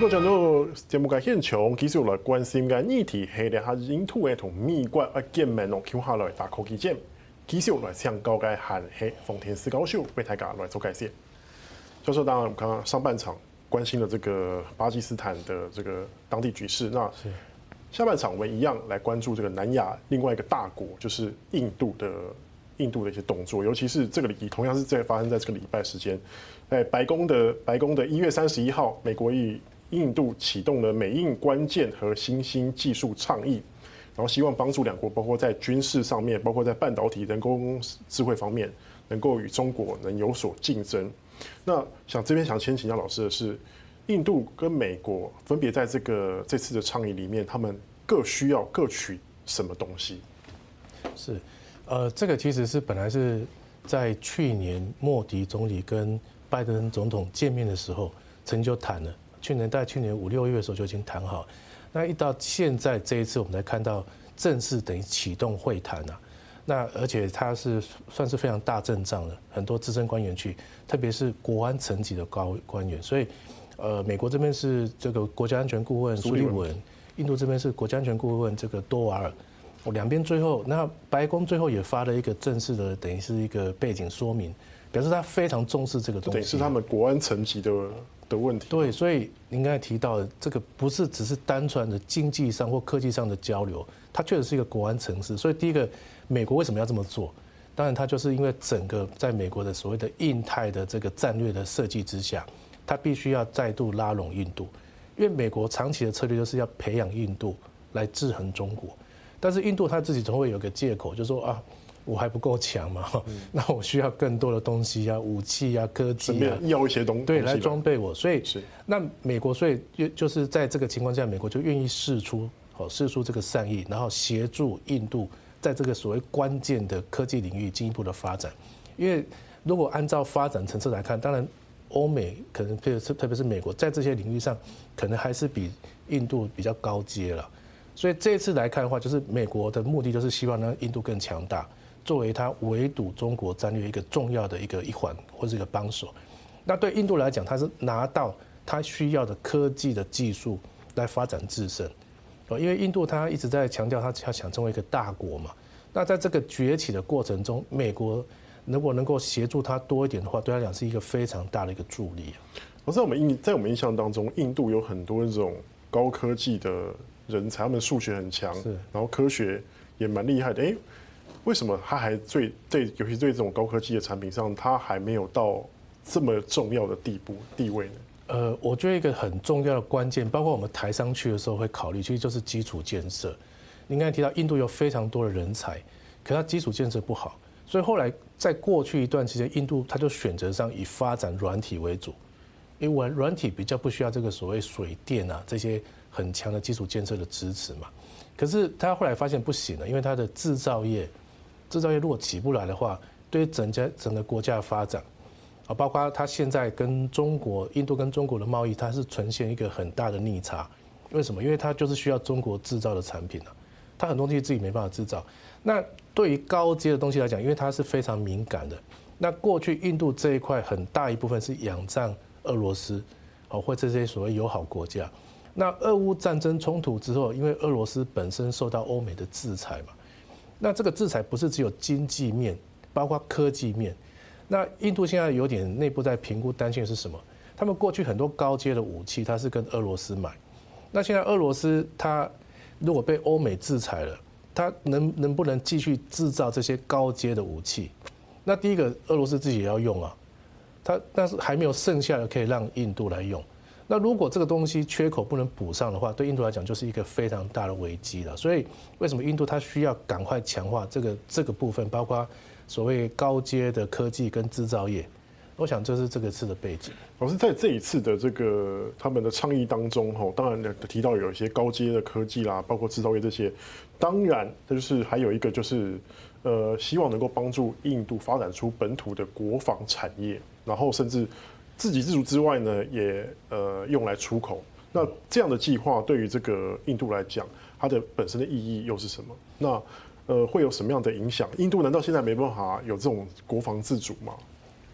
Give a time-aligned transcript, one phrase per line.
[0.00, 6.96] 这个讲到节目嘅现场，继续来关心嘅议题系咧，系印度嘅同美国嘅见面哦，接下来打科技战，
[7.46, 11.12] 继续来请教嘅韩系冯天师教授为大家来做解释。
[12.02, 13.36] 教授，当然我们刚刚上半场
[13.68, 17.10] 关心了这个巴基斯坦的这个当地局势，那
[17.92, 22.10] 下半场我们一样来关注这个南亚另外一个大国，就是印度的
[22.78, 26.18] 印度的一些动作，尤其是这个礼，同样是在发生在这个礼拜时间，
[26.70, 33.62] 在白宫的白宫的一月三十一号，美国以印度启动了美印关键和新兴技术倡议，
[34.14, 38.70] 然后希望帮助两国，包括在军事上面，包括在半导体、人工智慧方面，
[39.08, 41.10] 能够与中国能有所竞争。
[41.64, 43.58] 那想这边想先请教老师的是，
[44.06, 50.20] 印度跟美国分别在这个这次的倡议里面，他们各需要各取什么东西？
[51.16, 51.40] 是，
[51.86, 53.42] 呃，这个其实是本来是
[53.86, 58.12] 在去年莫迪总理跟拜登总统见面的时候，
[58.44, 59.16] 曾经就谈了。
[59.40, 61.46] 去年在去年五六月的时候就已经谈好，
[61.92, 64.04] 那一到现在这一次我们才看到
[64.36, 66.20] 正式等于启动会谈啊，
[66.64, 73.26] 那而且他是算是非常大阵仗的，很多资深官员去，特别是国安层级的高官员，所以
[73.76, 76.74] 呃美国这边是这个国家安全顾问苏利文，
[77.16, 79.32] 印度这边是国家安全顾问这个多瓦尔，
[79.84, 84.54] 我两边最后那白宫最后也发了一个正式的等于是一个背景说明，
[84.92, 87.70] 表示他非常重视这个东西，对，是他们国安层级的。
[88.30, 95.36] 的问题对，所以您刚才提到的这个不是只是单纯的经济上或科技上的交流，它确实是一个国安城市。
[95.36, 95.86] 所以第一个，
[96.28, 97.34] 美国为什么要这么做？
[97.74, 102.46] 当然，它就是因为整个在美国的所谓的印太的这个战略的设计之下，
[102.86, 104.68] 它必须要再度拉拢印度，
[105.16, 107.56] 因为美国长期的策略就是要培养印度
[107.92, 108.96] 来制衡中国，
[109.40, 111.62] 但是印度他自己总会有个借口，就是说啊。
[112.04, 113.08] 我还不够强嘛？
[113.52, 118.14] 那我需要更多的东西啊，武器啊，科技啊，要一些东西对来装备我。
[118.14, 118.42] 所以
[118.86, 125.28] 那美国所以就就是在这个情况下，美国就愿意试出好试出这个善意，然后协助印度
[125.60, 128.50] 在这个所谓关键的科技领域进一步的发展。
[128.96, 129.24] 因为
[129.62, 131.46] 如果按照发展层次来看，当然
[131.90, 134.56] 欧美可能特别是特别是美国在这些领域上，
[134.96, 135.70] 可能还是比
[136.08, 137.48] 印度比较高阶了。
[137.94, 141.68] 所以这次来看的话，就是美国的目的就是希望让印度更强大。
[142.04, 146.08] 作为他围堵中国战略一个重要的一个一环或者一个帮手，
[146.64, 148.34] 那对印度来讲，他是拿到
[148.64, 150.58] 他需要的科技的技术
[150.94, 151.90] 来发展自身，
[152.48, 155.50] 哦，因为印度他一直在强调他要想成为一个大国嘛，
[155.92, 158.24] 那在这个崛起的过程中，美国
[158.64, 162.34] 如果能够协助他多一点的话，对他讲是一个非常大的一个助力。
[162.84, 165.54] 我在我们印在我们印象当中，印度有很多这种
[165.90, 166.70] 高科技的
[167.26, 169.62] 人才，他们数学很强，是，然后科学
[169.98, 170.74] 也蛮厉害的，哎。
[171.44, 175.64] 为什么他还最对，尤其对这种高科技的产品上，他还没有到
[176.04, 177.92] 这么重要的地步地位呢？
[178.26, 183.34] 呃，我觉得一个很重要的关键，包括我们台商去的时候会考虑，其实就是基础建设。
[183.86, 185.82] 您刚才提到印度有非常多的人才，
[186.22, 192.14] 可它基础建设不好，所以后来在过去一段期间，印度它就选择上以发展软体为主，
[192.78, 197.88] 因为软软体比较不需要这个所谓水电啊这些很强的基础建设的支持嘛。
[198.36, 201.08] 可是他后来发现不行了，因为它的制造业。
[201.70, 203.00] 制造业如果起不来的话，
[203.30, 205.02] 对整家整个国家的发展，
[205.68, 210.68] 啊，包括它现在跟中国、印度跟中国的贸易，它是呈现一个很大的逆差。
[211.12, 211.42] 为什么？
[211.42, 213.54] 因为它就是需要中国制造的产品啊，
[213.96, 215.24] 它很多东西自己没办法制造。
[215.62, 215.82] 那
[216.12, 218.76] 对于高阶的东西来讲，因为它是非常敏感的。
[219.16, 222.14] 那过去印度这一块很大一部分是仰仗
[222.44, 223.02] 俄罗斯，
[223.48, 225.10] 啊，或这些所谓友好国家。
[225.54, 229.92] 那俄乌战争冲突之后，因为俄罗斯本身受到欧美的制裁嘛。
[230.60, 232.56] 那这个制裁不是只有经济面，
[232.92, 233.96] 包括科技面。
[234.46, 237.18] 那印度现在有点内部在评估，担心的是什么？
[237.56, 240.32] 他们过去很多高阶的武器，它是跟俄罗斯买。
[240.92, 242.30] 那现在俄罗斯它
[242.78, 244.18] 如果被欧美制裁了，
[244.54, 247.90] 它能能不能继续制造这些高阶的武器？
[248.44, 250.16] 那第一个，俄罗斯自己也要用啊，
[250.82, 253.42] 它但是还没有剩下的可以让印度来用。
[253.90, 258.36] 那如果这个东西缺口不能补上的话，对印度来讲就是一个非常大的危机了。
[258.36, 258.64] 所以
[258.98, 262.24] 为什么印度它需要赶快强化这个这个部分，包括
[262.68, 265.04] 所谓高阶的科技跟制造业？
[265.56, 266.94] 我想这是这个次的背景。
[267.18, 273.52] 老师在这一次的这个他们的倡议当中，哈，当然提到有一些高阶的科技啦，包括制造业这些。
[273.98, 275.98] 当然，这就是还有一个就是，
[276.44, 281.26] 呃，希望能够帮助印度发展出本土的国防产业，然后甚至。
[281.80, 284.62] 自给自足之外呢，也呃用来出口。
[284.92, 287.46] 那这样的计划对于这个印度来讲，
[287.78, 289.34] 它的本身的意义又是什么？
[289.56, 289.82] 那
[290.26, 291.48] 呃会有什么样的影响？
[291.56, 294.34] 印度难道现在没办法有这种国防自主吗？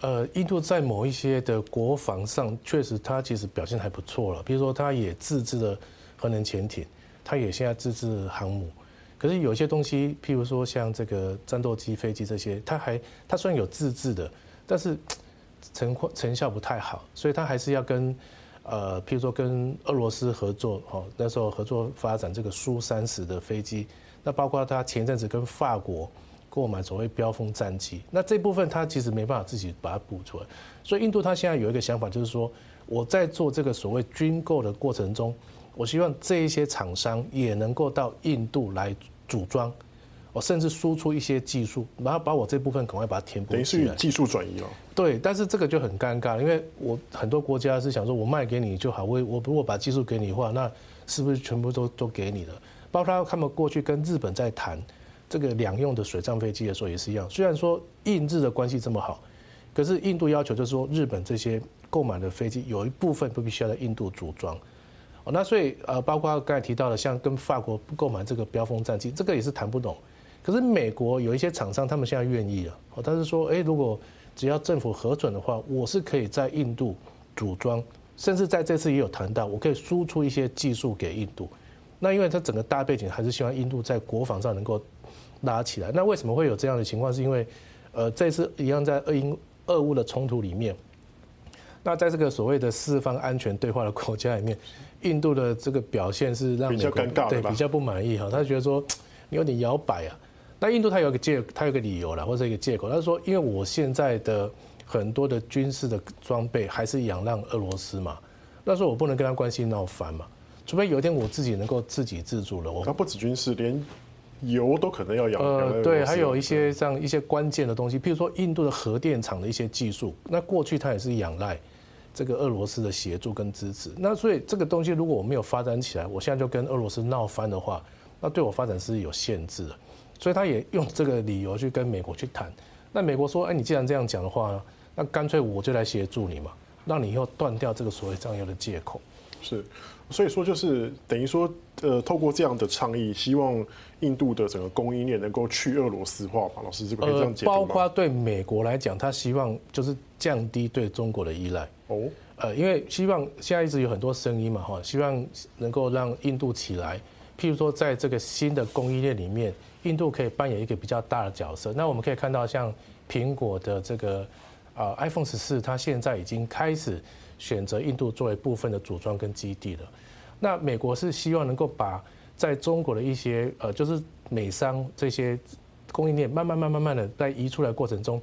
[0.03, 4.43] 呃，印度在某一些的国防上，确实它其实表现还不错了。
[4.45, 5.77] 比如说，它也自制了
[6.17, 6.87] 核能潜艇，
[7.25, 8.71] 它也现在自制航母。
[9.19, 14.31] 可是有些东西，譬如说像这个战斗机、飞机这些，它还它虽然有自制的，
[14.67, 14.95] 但是
[15.73, 18.17] 成成效不太好，所以他还是要跟
[18.63, 23.87] 呃，譬如说跟俄罗斯合作，哦，那时候合作发展这个苏三十的飞机。
[24.23, 26.11] 那包括他前阵子跟法国。
[26.49, 30.47] 购买所谓标风战机，那这部分他其实没办法自己把它补出来，
[30.83, 32.51] 所以印度他现在有一个想法，就是说
[32.87, 35.35] 我在做这个所谓军购的过程中，
[35.75, 38.97] 我希望这一些厂商也能够到印度来
[39.29, 39.71] 组装，
[40.37, 43.53] 我甚至输出一些技术，然后把我这部分赶快把它填补。
[43.53, 44.69] 等于是技术转移了。
[44.95, 50.71] 对，但是这个就很尴尬，因为我很多国家是想说我卖给你就好，我我如果把技术给你的话，那
[51.07, 52.53] 是不是全部都都给你了？
[52.93, 54.79] 包括他们过去跟日本在谈。
[55.27, 59.21] 这个两用的水上飞机的时候也是一样，虽然说印日的关系这么好，
[59.75, 64.55] 可是印度要求就是说，日本这些购买的飞机有一部分都必须要在印度组装。
[65.25, 69.97] 哦，那所以呃，包括刚才提到的，像跟法国购买这个标风战机，这个也是谈不懂。
[70.47, 72.79] 可是美国有一些厂商，他们现在愿意了。
[72.95, 73.99] 哦，他是说，哎，如果
[74.37, 76.95] 只要政府核准的话，我是可以在印度
[77.35, 77.83] 组装，
[78.17, 81.49] 甚至在这次也有谈到，我可以输出一些技术给印度。
[81.99, 84.81] 那因为它整个大背景还是希望印度在国防上能够。
[85.43, 87.13] 拉起来，那为什么会有这样的情况？
[87.13, 87.47] 是因为，
[87.93, 90.75] 呃，这次一样在俄英俄乌的冲突里面，
[91.83, 94.57] 那在这个所谓的四方安全对话的国家里面，
[95.03, 98.83] 印度的这个表现是让比较尴尬，对比较不满意哈，他觉得说
[99.29, 100.19] 你有点摇摆啊。
[100.59, 104.51] 那印度他有个借，他有个理由了，或者一个借口，他说因为我现在的
[104.85, 108.19] 很多的军事的装备还是仰赖俄罗斯嘛，
[108.65, 110.27] 那时候我不能跟他关系闹翻嘛，
[110.67, 112.73] 除非有一天我自己能够自给自足了。
[112.73, 113.85] 我他不止军事，连。
[114.43, 115.43] 油都可能要养。
[115.43, 121.59] 呃，对，还有一些像一些关键的东西，譬如说印度的核电厂的一些技术，那过去它也是仰赖
[122.13, 123.91] 这个俄罗斯的协助跟支持。
[123.97, 127.83] 那所以这个东西如果我没有发展起来，我现在就跟俄罗斯闹翻的话，
[128.21, 129.77] 那对我发展是有限制的。
[130.19, 132.53] 所以他也用这个理由去跟美国去谈。
[132.93, 134.63] 那美国说，哎，你既然这样讲的话，
[134.95, 136.53] 那干脆我就来协助你嘛，
[136.85, 139.01] 让你以后断掉这个所谓这样的借口。
[139.43, 139.65] 是。
[140.09, 141.53] 所以说，就是等于说，
[141.83, 143.67] 呃，透过这样的倡议，希望
[143.99, 146.63] 印度的整个供应链能够去俄罗斯化嘛？
[146.63, 147.59] 老师，这个可以这样解读吗？
[147.59, 151.69] 包括对美国来讲，他希望就是降低对中国的依赖。
[151.89, 152.05] 哦。
[152.37, 155.27] 呃，因为希望现在一直有很多声音嘛，哈，希望
[155.57, 157.01] 能够让印度起来。
[157.39, 159.53] 譬如说，在这个新的供应链里面，
[159.83, 161.73] 印度可以扮演一个比较大的角色。
[161.73, 162.73] 那我们可以看到，像
[163.09, 164.27] 苹果的这个
[164.75, 167.03] 啊 iPhone 十四，它现在已经开始。
[167.39, 169.83] 选择印度作为部分的组装跟基地了。
[170.41, 172.03] 那美国是希望能够把
[172.35, 175.39] 在中国的一些呃，就是美商这些
[175.93, 178.19] 供应链，慢慢慢慢慢的在移出来过程中，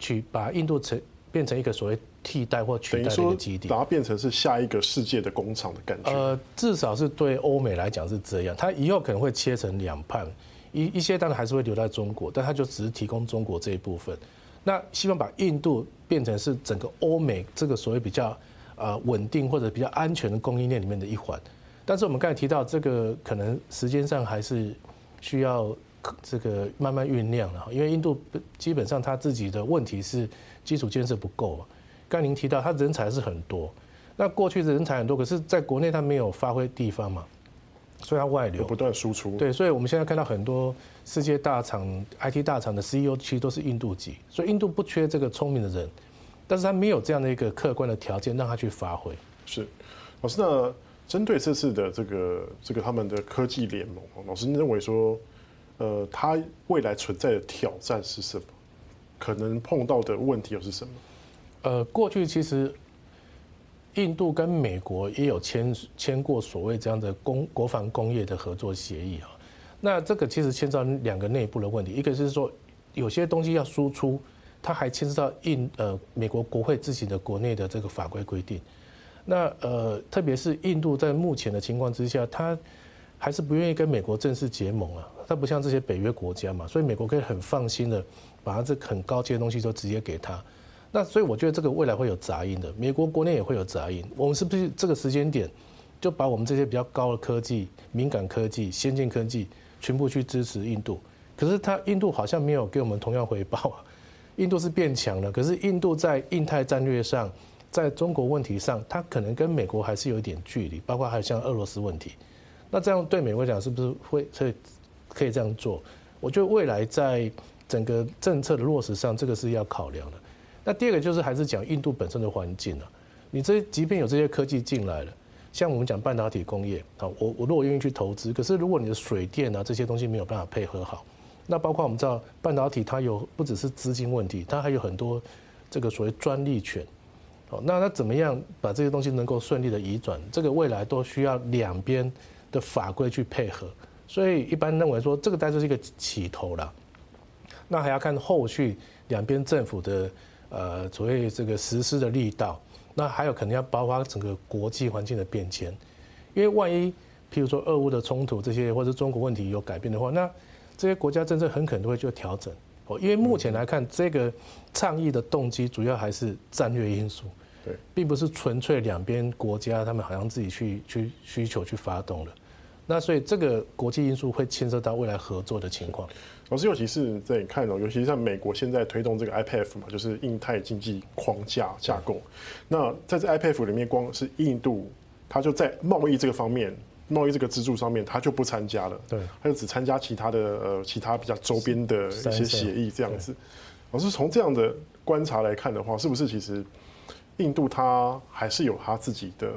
[0.00, 6.10] 去把印度成变成一个所谓替代或取代的一个基地，把它变成是下一个世界的工厂的感觉。
[6.10, 8.56] 呃，至少是对欧美来讲是这样。
[8.58, 10.26] 它以后可能会切成两半，
[10.72, 14.18] 一一些当然还是会留在中国，但它就只是提供中国这一部分。
[14.64, 18.36] 那希望把印度变成是整个欧美这个所谓比较。
[18.78, 21.40] 呃，稳定或者比较安全的供应链里面的一环，
[21.86, 24.74] 但是我们刚才提到这个，可能时间上还是
[25.22, 25.74] 需要
[26.22, 27.66] 这个慢慢酝酿了。
[27.72, 28.20] 因为印度
[28.58, 30.28] 基本上它自己的问题是
[30.62, 31.64] 基础建设不够。
[32.08, 33.72] 刚您提到他人才是很多，
[34.16, 37.24] 那过去的人才很多，可是在国内他没有发挥地方嘛，
[38.02, 39.36] 所以他外流不断输出。
[39.36, 45.88] 对，所以我们现在看到很多世界大厂、IT 大厂的 CEO 其实都是印度籍，所以印度不缺这个聪明的人。
[46.48, 49.12] 但是他没有这样的一个客观的条件让他去发挥。
[49.46, 49.66] 是，
[50.22, 50.72] 老师，那
[51.08, 53.96] 针对这次的这个这个他们的科技联盟，
[54.26, 55.18] 老师认为说，
[55.78, 58.44] 呃，他未来存在的挑战是什么？
[59.18, 60.92] 可能碰到的问题又是什么？
[61.62, 62.72] 呃，过去其实
[63.94, 69.28] 印度跟美国也有签签过所谓这样的工国防工业的合作协议啊。
[69.80, 72.50] 那这个其实牵涉两个内部的问题，一个是说
[72.94, 74.20] 有些东西要输出。
[74.62, 78.60] 它还牵涉到印呃美国国会自己的国内的这个法规规定，
[79.24, 82.58] 那呃特别是印度在目前的情况之下，它
[83.16, 85.08] 还是不愿意跟美国正式结盟啊。
[85.24, 88.04] 它不像这些北约国家嘛，所以美国可以很放心的
[88.42, 90.42] 把它这很高阶的东西都直接给他。
[90.96, 94.02] 那所以我觉得这个未来会有杂音的，美国国内也会有杂音。
[94.16, 95.46] 我们是不是这个时间点
[96.00, 99.46] 就把我们这些比较高的科技、敏感科技、先进科技
[99.78, 100.98] 全部去支持印度？
[101.36, 103.84] 可是它印度好像没有给我们同样回报啊。
[104.36, 107.30] 印度是变强了，可是印度在印太战略上，
[107.70, 112.12] 在中国问题上，它可能跟美国还是有一点距离，包括还有像俄罗斯问题。
[112.70, 114.54] 那这样对美国讲，是不是会可以
[115.10, 115.82] 可以这样做？
[116.20, 117.30] 我觉得未来在
[117.68, 120.16] 整个政策的落实上，这个是要考量的。
[120.68, 122.90] 那第二个就是还是讲印度本身的环境啊，
[123.30, 125.12] 你这即便有这些科技进来了，
[125.52, 131.06] 像我们讲半导体工业啊，我我如果愿意去投资，可是如果你的水电啊这些东西没有办法配合好，
[131.46, 135.22] 那包括我们知道半导体它有不只是资金问题，它还有很多
[135.70, 136.84] 这个所谓专利权，
[137.50, 142.12] 哦，那它怎么样把这些东西能够顺利的移转，这个未来都需要两边
[142.50, 143.68] 的法规去配合，
[144.08, 146.72] 所以一般认为说这个大概就是一个起头了，
[147.68, 150.10] 那还要看后续两边政府的。
[150.48, 152.60] 呃，所谓这个实施的力道，
[152.94, 155.76] 那还有可能要包括整个国际环境的变迁，
[156.34, 156.90] 因为万一，
[157.32, 160.30] 譬如说俄乌的冲突这些，或者中国问题有改变的话，那
[160.76, 162.54] 这些国家政策很可能都会就调整
[162.86, 162.98] 哦。
[163.00, 164.32] 因为目前来看，这个
[164.72, 167.24] 倡议的动机主要还是战略因素，
[167.64, 172.32] 对，并不是纯粹两边国家他们好像自己去去需求去发动了。
[172.86, 176.08] 那所以这个国际因素会牵涉到未来合作的情况。
[176.48, 182.22] 老师，尤其是在你看哦，尤其是像美国现在推动这个 IPEF 嘛，就是印太经济框架架构。
[182.68, 184.88] 那在这 IPEF 里面，光是印度，
[185.28, 186.72] 它就在贸易这个方面，
[187.08, 189.00] 贸易这个支柱上面，它就不参加了。
[189.08, 193.34] 对，它就只参加其他的呃其他比较周边的一些协议这样子。
[193.90, 194.72] 老师从这样的
[195.04, 196.64] 观察来看的话，是不是其实
[197.38, 199.50] 印度它还是有它自己的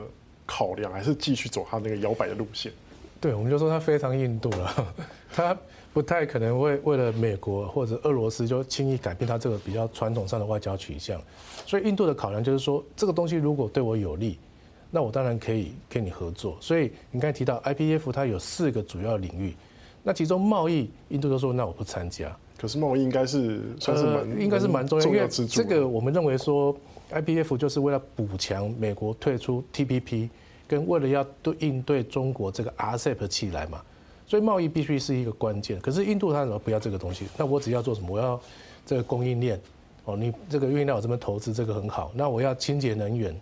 [0.47, 2.71] 考量，还是继续走它那个摇摆的路线？
[3.19, 4.93] 对，我们就说它非常印度了，
[5.33, 5.57] 它。
[5.91, 11.19] 不太可能为为了美国或者俄罗斯就轻易改变它这个比较传统上的外交取向，
[11.65, 14.37] 所以印度的考量就是说，这个东西如果对我有利，
[14.91, 16.55] 那我当然可以跟你合作。
[16.61, 19.55] 所以你刚才提到 IPEF，它有四个主要领域，
[20.03, 22.33] 那其中贸易，印度就说那我不参加。
[22.55, 26.73] 可是贸易应该是算是蛮、呃、应该是蛮重要，因为这个我们认为说
[27.11, 30.29] IPEF 就是为了补强美国退出 TPP，
[30.69, 33.81] 跟为了要对应对中国这个 RCEP 起来嘛。
[34.25, 37.25] 所以贸易必须是一个关键，可是印度他怎么不要这个东西？
[37.35, 38.07] 那我只要做什么？
[38.11, 38.39] 我要
[38.85, 39.59] 这个供应链
[40.05, 42.11] 哦，你这个愿意让我这边投资，这个很好。
[42.13, 43.35] 那我要清洁能源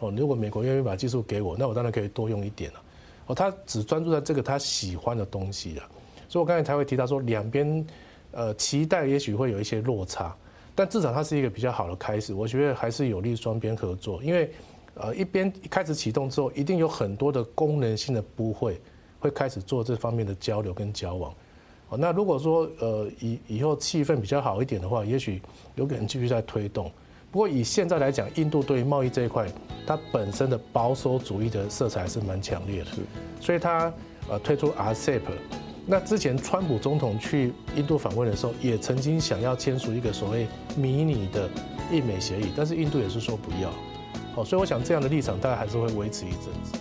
[0.00, 2.82] 哦，如果美国愿意把技术给我，那我当然可以多用一点了。
[3.26, 5.88] 哦，他只专注在这个他喜欢的东西啊。
[6.28, 7.86] 所以我刚才才会提到说，两边
[8.32, 10.34] 呃期待也许会有一些落差，
[10.74, 12.34] 但至少它是一个比较好的开始。
[12.34, 14.50] 我觉得还是有利双边合作，因为
[14.94, 18.80] 呃一边一开始启动之后，一定有很多的功能性的部会。
[19.22, 21.32] 会开始做这方面的交流跟交往，
[21.90, 25.40] 哦，那如果说呃以以后气氛比较好一点的话，也许
[25.76, 26.90] 有可能继续在推动。
[27.30, 29.46] 不过以现在来讲，印度对于贸易这一块，
[29.86, 32.90] 它本身的保守主义的色彩还是蛮强烈的，
[33.40, 33.94] 所以它
[34.28, 35.20] 呃推出 RCEP。
[35.86, 41.48] 那之前川普总统去印度访问的时候，也曾经想要签署一个所谓迷你的
[41.92, 43.70] 印美协议，但是印度也是说不要。
[44.34, 46.78] 好，所以我想这样的立场大概还是会维持一阵子。